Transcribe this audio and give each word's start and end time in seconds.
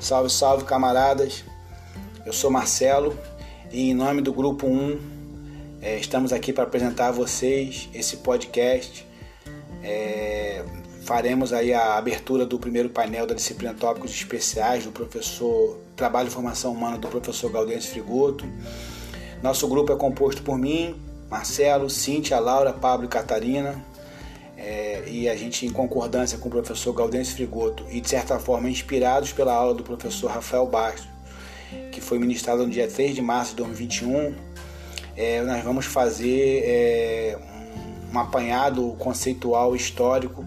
Salve, 0.00 0.30
salve 0.30 0.64
camaradas. 0.64 1.44
Eu 2.24 2.32
sou 2.32 2.50
Marcelo 2.50 3.18
e 3.72 3.90
em 3.90 3.94
nome 3.94 4.22
do 4.22 4.32
Grupo 4.32 4.66
1 4.66 4.98
é, 5.82 5.98
estamos 5.98 6.32
aqui 6.32 6.52
para 6.52 6.64
apresentar 6.64 7.08
a 7.08 7.10
vocês 7.10 7.88
esse 7.92 8.18
podcast. 8.18 9.04
É, 9.82 10.64
faremos 11.02 11.52
aí 11.52 11.74
a 11.74 11.96
abertura 11.96 12.46
do 12.46 12.60
primeiro 12.60 12.90
painel 12.90 13.26
da 13.26 13.34
disciplina 13.34 13.74
Tópicos 13.74 14.12
Especiais 14.12 14.84
do 14.84 14.92
professor 14.92 15.78
Trabalho 15.96 16.28
e 16.28 16.30
Formação 16.30 16.72
Humana 16.72 16.96
do 16.96 17.08
professor 17.08 17.50
Gaudense 17.50 17.88
Frigoto. 17.88 18.44
Nosso 19.42 19.66
grupo 19.66 19.92
é 19.92 19.96
composto 19.96 20.42
por 20.42 20.56
mim, 20.56 20.94
Marcelo, 21.28 21.90
Cíntia, 21.90 22.38
Laura, 22.38 22.72
Pablo 22.72 23.06
e 23.06 23.08
Catarina. 23.08 23.84
É, 24.58 25.04
e 25.06 25.28
a 25.28 25.36
gente, 25.36 25.64
em 25.64 25.70
concordância 25.70 26.36
com 26.36 26.48
o 26.48 26.50
professor 26.50 26.92
Gaudense 26.92 27.32
Frigoto 27.32 27.86
e 27.90 28.00
de 28.00 28.08
certa 28.08 28.40
forma 28.40 28.68
inspirados 28.68 29.32
pela 29.32 29.54
aula 29.54 29.72
do 29.72 29.84
professor 29.84 30.28
Rafael 30.32 30.66
Bastos, 30.66 31.06
que 31.92 32.00
foi 32.00 32.18
ministrada 32.18 32.64
no 32.64 32.68
dia 32.68 32.88
3 32.88 33.14
de 33.14 33.22
março 33.22 33.50
de 33.50 33.58
2021, 33.58 34.34
é, 35.16 35.42
nós 35.42 35.62
vamos 35.62 35.86
fazer 35.86 36.64
é, 36.64 37.38
um, 38.12 38.16
um, 38.16 38.18
apanhado 38.18 38.96
conceitual 38.98 39.76
histórico 39.76 40.44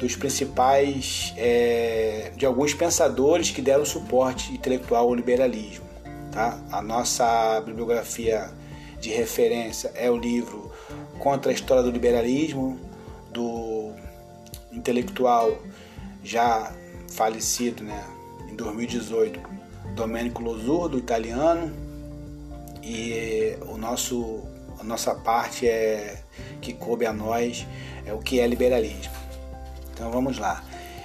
dos 0.00 0.16
principais, 0.16 1.34
é, 1.36 2.32
de 2.36 2.46
alguns 2.46 2.72
pensadores 2.72 3.50
que 3.50 3.60
deram 3.60 3.84
suporte 3.84 4.54
intelectual 4.54 5.04
ao 5.04 5.14
liberalismo. 5.14 5.84
Tá? 6.32 6.58
A 6.72 6.80
nossa 6.80 7.60
bibliografia 7.60 8.50
de 9.00 9.10
referência 9.10 9.92
é 9.94 10.10
o 10.10 10.16
livro 10.16 10.72
Contra 11.18 11.50
a 11.50 11.54
História 11.54 11.82
do 11.82 11.90
Liberalismo, 11.90 12.78
do 13.34 13.92
intelectual 14.72 15.58
já 16.22 16.72
falecido 17.10 17.82
né, 17.82 18.02
em 18.48 18.54
2018, 18.54 19.38
Domenico 19.94 20.42
Losurdo, 20.42 20.96
italiano, 20.96 21.70
e 22.82 23.56
o 23.68 23.76
nosso, 23.76 24.42
a 24.78 24.84
nossa 24.84 25.14
parte 25.14 25.66
é 25.68 26.22
que 26.60 26.72
coube 26.72 27.06
a 27.06 27.12
nós 27.12 27.66
é 28.06 28.12
o 28.12 28.18
que 28.18 28.40
é 28.40 28.46
liberalismo. 28.46 29.12
Então 29.92 30.10
vamos 30.10 30.38
lá. 30.38 30.62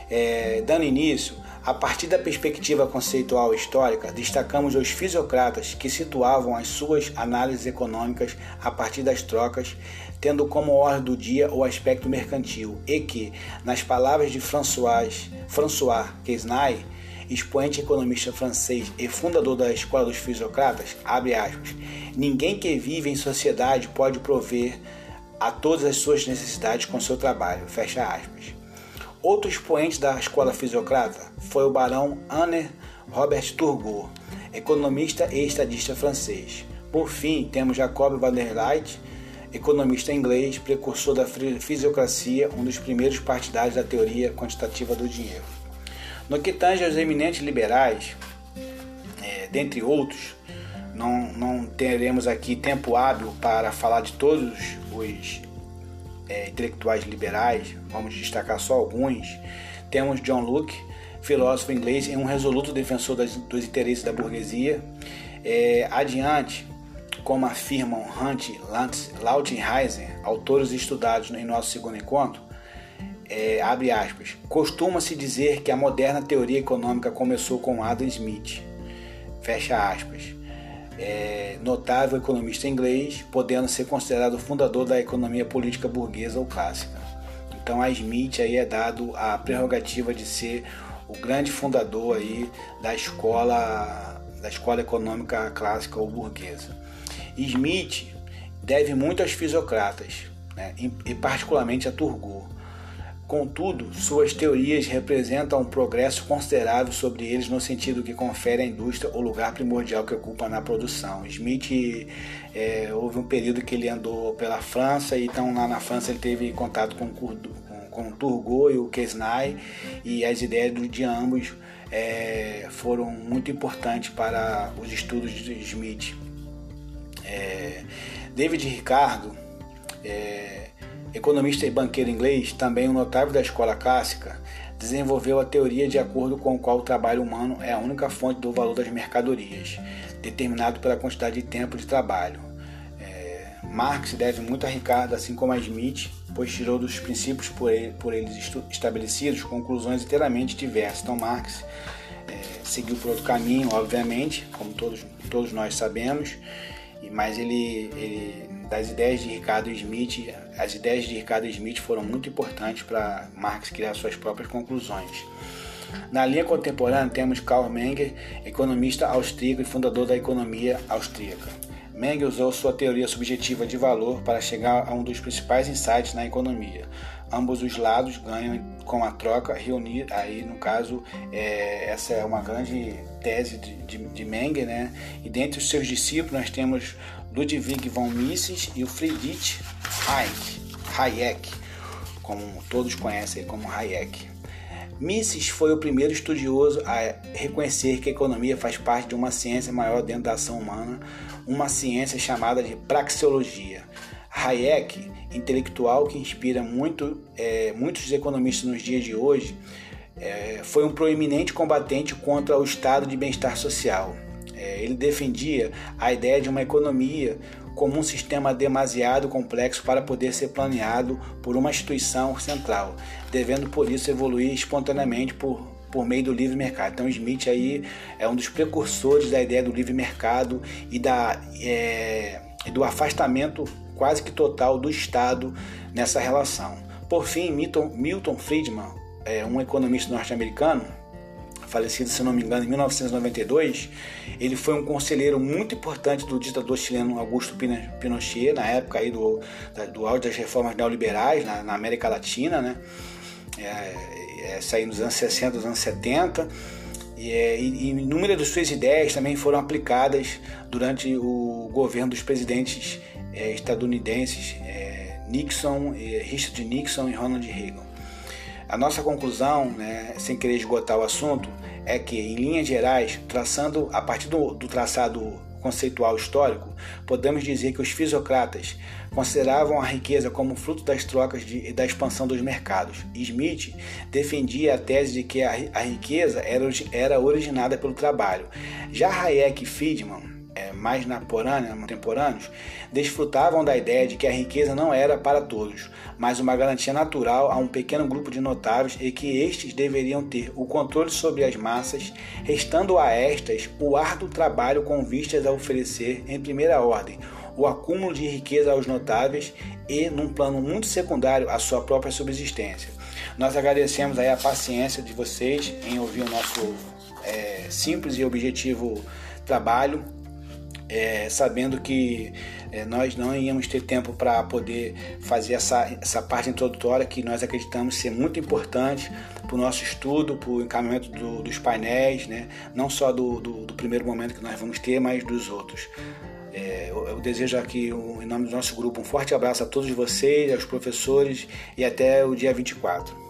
É, 0.10 0.62
dando 0.62 0.84
início, 0.84 1.36
a 1.70 1.74
partir 1.76 2.08
da 2.08 2.18
perspectiva 2.18 2.88
conceitual 2.88 3.54
histórica, 3.54 4.12
destacamos 4.12 4.74
os 4.74 4.90
fisiocratas 4.90 5.76
que 5.76 5.88
situavam 5.88 6.56
as 6.56 6.68
suas 6.68 7.12
análises 7.16 7.68
econômicas 7.68 8.36
a 8.60 8.72
partir 8.72 9.04
das 9.04 9.22
trocas, 9.22 9.78
tendo 10.20 10.48
como 10.48 10.72
ordem 10.72 11.04
do 11.04 11.16
dia 11.16 11.54
o 11.54 11.64
aspecto 11.64 12.10
mercantil, 12.10 12.80
e 12.88 13.00
que, 13.02 13.32
nas 13.64 13.84
palavras 13.84 14.32
de 14.32 14.42
François, 14.42 15.30
François 15.48 16.08
Quesnay, 16.26 16.84
expoente 17.30 17.82
economista 17.82 18.34
francês 18.34 18.92
e 18.98 19.08
fundador 19.08 19.56
da 19.56 19.72
Escola 19.72 20.06
dos 20.06 20.18
Fisiocratas, 20.18 20.98
abre 21.06 21.36
aspas, 21.36 21.76
ninguém 22.18 22.58
que 22.58 22.80
vive 22.80 23.12
em 23.12 23.16
sociedade 23.16 23.90
pode 23.90 24.18
prover 24.18 24.80
a 25.40 25.52
todas 25.52 25.86
as 25.86 25.98
suas 25.98 26.26
necessidades 26.26 26.88
com 26.88 27.00
seu 27.00 27.16
trabalho, 27.16 27.68
fecha 27.68 28.04
aspas. 28.04 28.58
Outro 29.22 29.50
expoente 29.50 30.00
da 30.00 30.18
escola 30.18 30.54
fisiocrata 30.54 31.30
foi 31.50 31.64
o 31.66 31.72
barão 31.72 32.20
Anne 32.30 32.70
Robert 33.12 33.56
Turgot, 33.56 34.08
economista 34.54 35.28
e 35.34 35.46
estadista 35.48 35.96
francês. 35.96 36.64
Por 36.92 37.10
fim, 37.10 37.50
temos 37.52 37.76
Jacob 37.76 38.20
van 38.20 38.32
der 38.32 38.54
Leyen, 38.54 38.84
economista 39.52 40.14
inglês, 40.14 40.60
precursor 40.60 41.16
da 41.16 41.26
fisiocracia, 41.26 42.50
um 42.56 42.64
dos 42.64 42.78
primeiros 42.78 43.20
partidários 43.20 43.76
da 43.76 43.84
teoria 43.84 44.32
quantitativa 44.32 44.96
do 44.96 45.08
dinheiro. 45.08 45.44
No 46.30 46.40
que 46.40 46.54
tange 46.54 46.86
aos 46.86 46.96
eminentes 46.96 47.42
liberais, 47.42 48.16
é, 49.24 49.48
dentre 49.48 49.82
outros, 49.82 50.36
não, 50.94 51.34
não 51.34 51.66
teremos 51.66 52.28
aqui 52.28 52.56
tempo 52.56 52.96
hábil 52.96 53.34
para 53.42 53.72
falar 53.72 54.02
de 54.02 54.14
todos 54.14 54.54
os 54.92 55.42
é, 56.28 56.50
intelectuais 56.50 57.06
liberais, 57.06 57.76
vamos 57.90 58.14
destacar 58.14 58.60
só 58.60 58.76
alguns. 58.76 59.28
Temos 59.90 60.22
John 60.22 60.42
Locke, 60.42 60.89
filósofo 61.22 61.72
inglês 61.72 62.08
e 62.08 62.16
um 62.16 62.26
resoluto 62.26 62.72
defensor 62.72 63.16
das, 63.16 63.36
dos 63.36 63.66
interesses 63.66 64.04
da 64.04 64.12
burguesia. 64.14 64.82
É, 65.44 65.88
adiante, 65.92 66.68
como 67.24 67.46
afirmam 67.46 68.04
Hunt 68.20 68.50
Lantz, 68.70 69.12
Lautenheiser, 69.22 70.20
autores 70.24 70.72
estudados 70.72 71.32
em 71.32 71.46
nosso 71.46 71.72
segundo 71.72 71.98
encontro, 71.98 72.42
é, 73.30 73.62
abre 73.62 73.92
aspas, 73.92 74.38
costuma-se 74.48 75.16
dizer 75.16 75.62
que 75.62 75.72
a 75.72 75.78
moderna 75.78 76.22
teoria 76.22 76.60
econômica 76.60 77.12
começou 77.12 77.60
com 77.60 77.84
Adam 77.84 78.08
Smith, 78.08 78.62
fecha 79.42 79.78
aspas 79.78 80.40
é, 81.00 81.58
notável 81.64 82.18
economista 82.18 82.68
inglês, 82.68 83.26
podendo 83.32 83.68
ser 83.68 83.86
considerado 83.86 84.34
o 84.34 84.40
fundador 84.40 84.86
da 84.86 85.00
economia 85.00 85.46
política 85.46 85.88
burguesa 85.88 86.38
ou 86.38 86.46
clássica. 86.46 87.00
Então 87.62 87.82
a 87.82 87.90
Smith 87.90 88.40
aí 88.40 88.58
é 88.58 88.66
dado 88.66 89.16
a 89.16 89.38
prerrogativa 89.38 90.14
de 90.14 90.26
ser 90.26 90.64
o 91.10 91.18
grande 91.18 91.52
fundador 91.52 92.16
aí 92.16 92.50
da 92.82 92.96
escola 92.96 94.24
da 94.42 94.48
escola 94.48 94.80
econômica 94.80 95.52
clássica 95.52 96.00
ou 96.00 96.10
burguesa. 96.10 96.78
Smith 97.38 98.08
deve 98.64 98.96
muito 98.96 99.22
aos 99.22 99.34
fisiocratas, 99.34 100.28
né, 100.56 100.74
e 100.78 101.14
particularmente 101.14 101.90
a 101.90 101.92
Turgot 101.92 102.48
Contudo, 103.30 103.94
suas 103.94 104.34
teorias 104.34 104.88
representam 104.88 105.62
um 105.62 105.64
progresso 105.64 106.26
considerável 106.26 106.92
sobre 106.92 107.28
eles 107.28 107.48
no 107.48 107.62
sentido 107.62 108.02
que 108.02 108.12
confere 108.12 108.64
à 108.64 108.66
indústria 108.66 109.16
o 109.16 109.22
lugar 109.22 109.54
primordial 109.54 110.04
que 110.04 110.16
ocupa 110.16 110.50
na 110.50 110.64
produção. 110.64 111.24
Smith, 111.28 112.08
é, 112.56 112.90
houve 112.92 113.20
um 113.20 113.24
período 113.24 113.62
que 113.62 113.76
ele 113.76 113.88
andou 113.88 114.34
pela 114.34 114.60
França, 114.64 115.16
e 115.16 115.26
então 115.26 115.54
lá 115.54 115.68
na 115.68 115.80
França 115.80 116.10
ele 116.10 116.18
teve 116.18 116.52
contato 116.54 116.96
com, 116.96 117.08
com, 117.10 117.38
com 117.90 118.12
Turgot 118.12 118.74
e 118.74 118.78
o 118.78 118.88
Quesnay, 118.88 119.58
e 120.04 120.26
as 120.26 120.42
ideias 120.42 120.74
de 120.90 121.04
ambos 121.04 121.54
é, 121.92 122.68
foram 122.70 123.12
muito 123.12 123.50
importantes 123.52 124.10
para 124.10 124.72
os 124.82 124.92
estudos 124.92 125.32
de 125.32 125.54
Smith. 125.62 126.16
É, 127.26 127.84
David 128.36 128.68
Ricardo 128.68 129.36
é, 130.04 130.70
Economista 131.14 131.66
e 131.66 131.72
banqueiro 131.72 132.10
inglês, 132.10 132.54
também 132.54 132.88
um 132.88 132.94
notável 132.94 133.34
da 133.34 133.42
escola 133.42 133.76
clássica, 133.76 134.40
desenvolveu 134.78 135.40
a 135.40 135.46
teoria 135.46 135.88
de 135.88 135.98
acordo 135.98 136.38
com 136.38 136.56
a 136.56 136.60
qual 136.60 136.78
o 136.78 136.82
trabalho 136.84 137.24
humano 137.24 137.58
é 137.62 137.74
a 137.74 137.80
única 137.80 138.12
fonte 138.12 138.40
do 138.40 138.52
valor 138.52 138.76
das 138.76 138.88
mercadorias, 138.90 139.80
determinado 140.22 140.80
pela 140.80 140.96
quantidade 140.96 141.42
de 141.42 141.48
tempo 141.48 141.78
de 141.78 141.88
trabalho. 141.88 142.49
Marx 143.64 144.14
deve 144.14 144.42
muito 144.42 144.66
a 144.66 144.70
Ricardo, 144.70 145.14
assim 145.14 145.36
como 145.36 145.52
a 145.52 145.58
Smith, 145.58 146.10
pois 146.34 146.52
tirou 146.52 146.80
dos 146.80 147.00
princípios 147.00 147.50
por, 147.50 147.72
ele, 147.72 147.94
por 147.94 148.14
eles 148.14 148.52
estabelecidos 148.70 149.44
conclusões 149.44 150.04
inteiramente 150.04 150.56
diversas. 150.56 151.02
Então, 151.04 151.16
Marx 151.16 151.64
é, 152.28 152.42
seguiu 152.64 152.96
por 152.96 153.10
outro 153.10 153.24
caminho, 153.24 153.70
obviamente, 153.74 154.48
como 154.54 154.74
todos, 154.74 155.06
todos 155.30 155.52
nós 155.52 155.76
sabemos, 155.76 156.36
mas 157.12 157.38
ele, 157.38 157.90
ele 157.96 158.50
das 158.70 158.92
ideias 158.92 159.22
de 159.22 159.30
Ricardo 159.30 159.70
Smith, 159.72 160.34
as 160.58 160.76
ideias 160.76 161.06
de 161.06 161.16
Ricardo 161.16 161.48
Smith 161.48 161.80
foram 161.80 162.04
muito 162.04 162.30
importantes 162.30 162.84
para 162.84 163.28
Marx 163.36 163.70
criar 163.70 163.96
suas 163.96 164.16
próprias 164.16 164.48
conclusões. 164.48 165.26
Na 166.12 166.24
linha 166.26 166.46
contemporânea 166.46 167.10
temos 167.10 167.40
Karl 167.40 167.68
Menger, 167.68 168.14
economista 168.46 169.08
austríaco 169.08 169.62
e 169.62 169.66
fundador 169.66 170.06
da 170.06 170.16
economia 170.16 170.80
austríaca. 170.88 171.50
Menger 172.00 172.30
usou 172.30 172.50
sua 172.54 172.72
teoria 172.72 173.10
subjetiva 173.10 173.68
de 173.68 173.76
valor 173.76 174.22
para 174.22 174.40
chegar 174.40 174.88
a 174.88 174.94
um 174.94 175.04
dos 175.04 175.20
principais 175.20 175.68
insights 175.68 176.14
na 176.14 176.26
economia. 176.26 176.88
Ambos 177.30 177.62
os 177.62 177.76
lados 177.76 178.16
ganham 178.16 178.64
com 178.86 179.04
a 179.04 179.12
troca, 179.12 179.54
reunir, 179.54 180.06
aí 180.10 180.42
no 180.42 180.56
caso, 180.56 181.04
é, 181.30 181.90
essa 181.90 182.14
é 182.14 182.24
uma 182.24 182.42
grande 182.42 182.96
tese 183.22 183.58
de, 183.58 183.76
de, 183.84 183.98
de 183.98 184.24
Menger, 184.24 184.66
né? 184.66 184.94
E 185.26 185.30
dentre 185.30 185.60
os 185.60 185.70
seus 185.70 185.86
discípulos 185.86 186.32
nós 186.32 186.50
temos 186.50 186.96
Ludwig 187.36 187.90
von 187.90 188.10
Mises 188.10 188.70
e 188.78 188.82
o 188.82 188.88
Friedrich 188.88 189.60
Hayek, 190.08 190.62
Hayek 190.98 191.52
como 192.24 192.64
todos 192.70 192.96
conhecem 192.96 193.44
como 193.44 193.70
Hayek. 193.70 194.30
Mises 195.00 195.48
foi 195.48 195.72
o 195.72 195.78
primeiro 195.78 196.12
estudioso 196.12 196.82
a 196.86 197.16
reconhecer 197.34 198.00
que 198.00 198.10
a 198.10 198.12
economia 198.12 198.58
faz 198.58 198.78
parte 198.78 199.10
de 199.10 199.16
uma 199.16 199.32
ciência 199.32 199.72
maior 199.72 200.02
dentro 200.02 200.24
da 200.24 200.34
ação 200.34 200.60
humana, 200.60 201.00
uma 201.50 201.68
ciência 201.68 202.20
chamada 202.20 202.62
de 202.62 202.76
praxeologia. 202.76 203.84
Hayek, 204.30 205.12
intelectual 205.34 206.06
que 206.06 206.20
inspira 206.20 206.62
muito, 206.62 207.20
é, 207.36 207.74
muitos 207.76 208.10
economistas 208.12 208.70
nos 208.70 208.84
dias 208.84 209.04
de 209.04 209.16
hoje, 209.16 209.56
é, 210.16 210.60
foi 210.64 210.86
um 210.86 210.92
proeminente 210.92 211.52
combatente 211.52 212.14
contra 212.14 212.58
o 212.58 212.64
estado 212.64 213.08
de 213.08 213.18
bem-estar 213.18 213.58
social. 213.58 214.16
É, 214.54 214.84
ele 214.84 214.94
defendia 214.94 215.72
a 215.98 216.14
ideia 216.14 216.40
de 216.40 216.50
uma 216.50 216.62
economia 216.62 217.38
como 217.74 217.98
um 217.98 218.04
sistema 218.04 218.54
demasiado 218.54 219.28
complexo 219.28 219.82
para 219.84 220.04
poder 220.04 220.34
ser 220.34 220.50
planeado 220.50 221.20
por 221.42 221.56
uma 221.58 221.72
instituição 221.72 222.38
central, 222.38 222.96
devendo 223.32 223.70
por 223.70 223.90
isso 223.90 224.12
evoluir 224.12 224.54
espontaneamente 224.54 225.34
por 225.34 225.79
por 225.92 226.06
meio 226.06 226.24
do 226.24 226.34
livre 226.34 226.56
mercado. 226.56 226.94
Então 226.94 227.10
Smith 227.10 227.48
aí 227.48 227.84
é 228.18 228.28
um 228.28 228.36
dos 228.36 228.50
precursores 228.50 229.32
da 229.32 229.42
ideia 229.42 229.64
do 229.64 229.72
livre 229.72 229.94
mercado 229.94 230.62
e, 230.92 231.00
da, 231.00 231.42
é, 231.62 232.42
do 232.72 232.84
afastamento 232.84 233.66
quase 233.96 234.24
que 234.24 234.32
total 234.32 234.80
do 234.80 234.90
Estado 234.90 235.54
nessa 235.94 236.20
relação. 236.20 236.78
Por 237.10 237.26
fim, 237.26 237.52
Milton, 237.52 237.92
Milton 237.96 238.38
Friedman, 238.38 238.94
é, 239.26 239.46
um 239.46 239.60
economista 239.60 240.14
norte-americano, 240.14 240.86
falecido, 241.68 242.10
se 242.10 242.24
não 242.24 242.34
me 242.34 242.44
engano, 242.44 242.66
em 242.66 242.68
1992, 242.68 243.90
ele 244.40 244.56
foi 244.56 244.74
um 244.74 244.86
conselheiro 244.86 245.40
muito 245.40 245.76
importante 245.76 246.26
do 246.26 246.40
ditador 246.40 246.78
chileno 246.78 247.20
Augusto 247.20 247.56
Pinochet, 248.00 248.54
na 248.54 248.66
época 248.66 249.00
aí 249.00 249.12
do, 249.12 249.40
do 249.94 250.08
auge 250.08 250.22
das 250.22 250.36
reformas 250.36 250.76
neoliberais 250.76 251.46
na, 251.46 251.64
na 251.64 251.76
América 251.76 252.10
Latina, 252.10 252.62
né? 252.62 252.76
É, 253.58 253.94
é, 254.42 254.62
saindo 254.62 254.90
nos 254.90 255.02
anos 255.02 255.14
60, 255.16 255.58
dos 255.58 255.66
anos 255.66 255.80
70. 255.80 256.48
E, 257.18 257.32
é, 257.32 257.60
e, 257.60 257.90
inúmeras 257.90 258.38
de 258.38 258.46
suas 258.46 258.72
ideias 258.72 259.14
também 259.14 259.36
foram 259.36 259.60
aplicadas 259.60 260.40
durante 260.70 261.16
o 261.16 261.70
governo 261.74 262.12
dos 262.12 262.22
presidentes 262.22 263.00
é, 263.34 263.52
estadunidenses 263.52 264.56
é, 264.62 265.20
Nixon, 265.28 265.92
Richard 266.24 266.64
Nixon 266.64 267.10
e 267.10 267.14
Ronald 267.14 267.46
Reagan. 267.46 267.84
A 268.68 268.78
nossa 268.78 269.02
conclusão, 269.02 269.72
né, 269.72 270.14
sem 270.18 270.38
querer 270.38 270.56
esgotar 270.56 270.98
o 270.98 271.02
assunto, 271.04 271.50
é 271.86 271.98
que, 271.98 272.20
em 272.20 272.36
linhas 272.36 272.68
gerais, 272.68 273.20
traçando 273.28 273.90
a 273.92 274.02
partir 274.02 274.28
do, 274.28 274.54
do 274.54 274.68
traçado 274.68 275.42
conceitual 275.62 276.16
histórico, 276.16 276.74
podemos 277.06 277.44
dizer 277.44 277.74
que 277.74 277.82
os 277.82 277.90
fisiocratas 277.90 278.78
consideravam 279.12 279.82
a 279.82 279.86
riqueza 279.86 280.30
como 280.30 280.56
fruto 280.56 280.84
das 280.84 281.04
trocas 281.04 281.44
e 281.48 281.74
da 281.74 281.86
expansão 281.86 282.28
dos 282.28 282.42
mercados. 282.42 283.06
Smith 283.16 283.76
defendia 284.10 284.76
a 284.76 284.78
tese 284.78 285.14
de 285.14 285.24
que 285.24 285.44
a, 285.44 285.82
riqueza 285.82 286.40
era, 286.42 286.70
era 286.92 287.20
originada 287.20 287.78
pelo 287.78 287.94
trabalho. 287.94 288.48
Já 288.92 289.10
Hayek 289.10 289.64
e 289.64 289.66
Friedman 289.66 290.39
é, 290.60 290.74
mais 290.74 291.06
contemporâneos, 291.80 292.52
desfrutavam 292.92 293.64
da 293.64 293.78
ideia 293.78 294.08
de 294.08 294.18
que 294.18 294.28
a 294.28 294.32
riqueza 294.32 294.76
não 294.76 294.94
era 294.94 295.18
para 295.18 295.42
todos, 295.42 295.90
mas 296.18 296.40
uma 296.40 296.56
garantia 296.56 296.92
natural 296.92 297.52
a 297.52 297.56
um 297.56 297.68
pequeno 297.68 298.08
grupo 298.08 298.30
de 298.30 298.42
notáveis 298.42 298.98
e 299.00 299.12
que 299.12 299.42
estes 299.42 299.74
deveriam 299.74 300.24
ter 300.24 300.52
o 300.56 300.66
controle 300.66 301.10
sobre 301.10 301.44
as 301.44 301.56
massas, 301.56 302.14
restando 302.44 302.98
a 302.98 303.10
estas 303.12 303.70
o 303.80 303.96
árduo 303.96 304.28
trabalho 304.28 304.84
com 304.84 305.04
vistas 305.04 305.46
a 305.46 305.52
oferecer, 305.52 306.24
em 306.28 306.40
primeira 306.40 306.82
ordem, 306.82 307.20
o 307.56 307.66
acúmulo 307.66 308.14
de 308.14 308.28
riqueza 308.28 308.72
aos 308.72 308.86
notáveis 308.86 309.54
e, 309.88 310.10
num 310.10 310.32
plano 310.32 310.62
muito 310.62 310.88
secundário, 310.88 311.50
a 311.50 311.60
sua 311.60 311.82
própria 311.82 312.12
subsistência. 312.12 312.90
Nós 313.38 313.56
agradecemos 313.56 314.20
aí 314.20 314.30
a 314.30 314.38
paciência 314.38 315.02
de 315.02 315.14
vocês 315.14 315.74
em 315.86 316.00
ouvir 316.00 316.22
o 316.22 316.30
nosso 316.30 316.74
é, 317.24 317.66
simples 317.70 318.18
e 318.18 318.24
objetivo 318.24 319.04
trabalho 319.46 320.04
é, 320.90 321.30
sabendo 321.30 321.80
que 321.80 322.34
é, 322.72 322.84
nós 322.84 323.16
não 323.16 323.36
íamos 323.36 323.68
ter 323.68 323.82
tempo 323.82 324.12
para 324.12 324.42
poder 324.44 324.96
fazer 325.22 325.54
essa, 325.54 325.98
essa 326.02 326.22
parte 326.22 326.50
introdutória 326.50 327.06
que 327.06 327.24
nós 327.24 327.44
acreditamos 327.44 327.96
ser 327.96 328.10
muito 328.10 328.40
importante 328.40 329.12
para 329.48 329.56
o 329.56 329.58
nosso 329.58 329.84
estudo, 329.84 330.36
para 330.36 330.50
o 330.50 330.62
encaminhamento 330.62 331.10
do, 331.12 331.44
dos 331.44 331.58
painéis, 331.60 332.28
né? 332.28 332.50
não 332.74 332.90
só 332.90 333.12
do, 333.12 333.40
do, 333.40 333.66
do, 333.66 333.74
primeiro 333.76 334.06
momento 334.06 334.34
que 334.34 334.44
nós 334.44 334.60
vamos 334.60 334.80
ter, 334.80 335.00
mas 335.00 335.24
dos 335.24 335.50
outros. 335.50 335.88
É, 336.52 336.88
eu, 336.90 337.08
eu, 337.08 337.20
desejo 337.22 337.58
aqui, 337.58 337.90
em 337.90 338.26
nome 338.26 338.46
do 338.46 338.52
nosso 338.52 338.76
grupo, 338.76 339.02
um 339.02 339.04
forte 339.04 339.36
abraço 339.36 339.64
a 339.64 339.66
todos 339.68 339.90
vocês, 339.92 340.52
aos 340.52 340.66
professores 340.66 341.48
e 341.78 341.86
até 341.86 342.26
o 342.26 342.36
dia 342.36 342.54
24. 342.54 343.29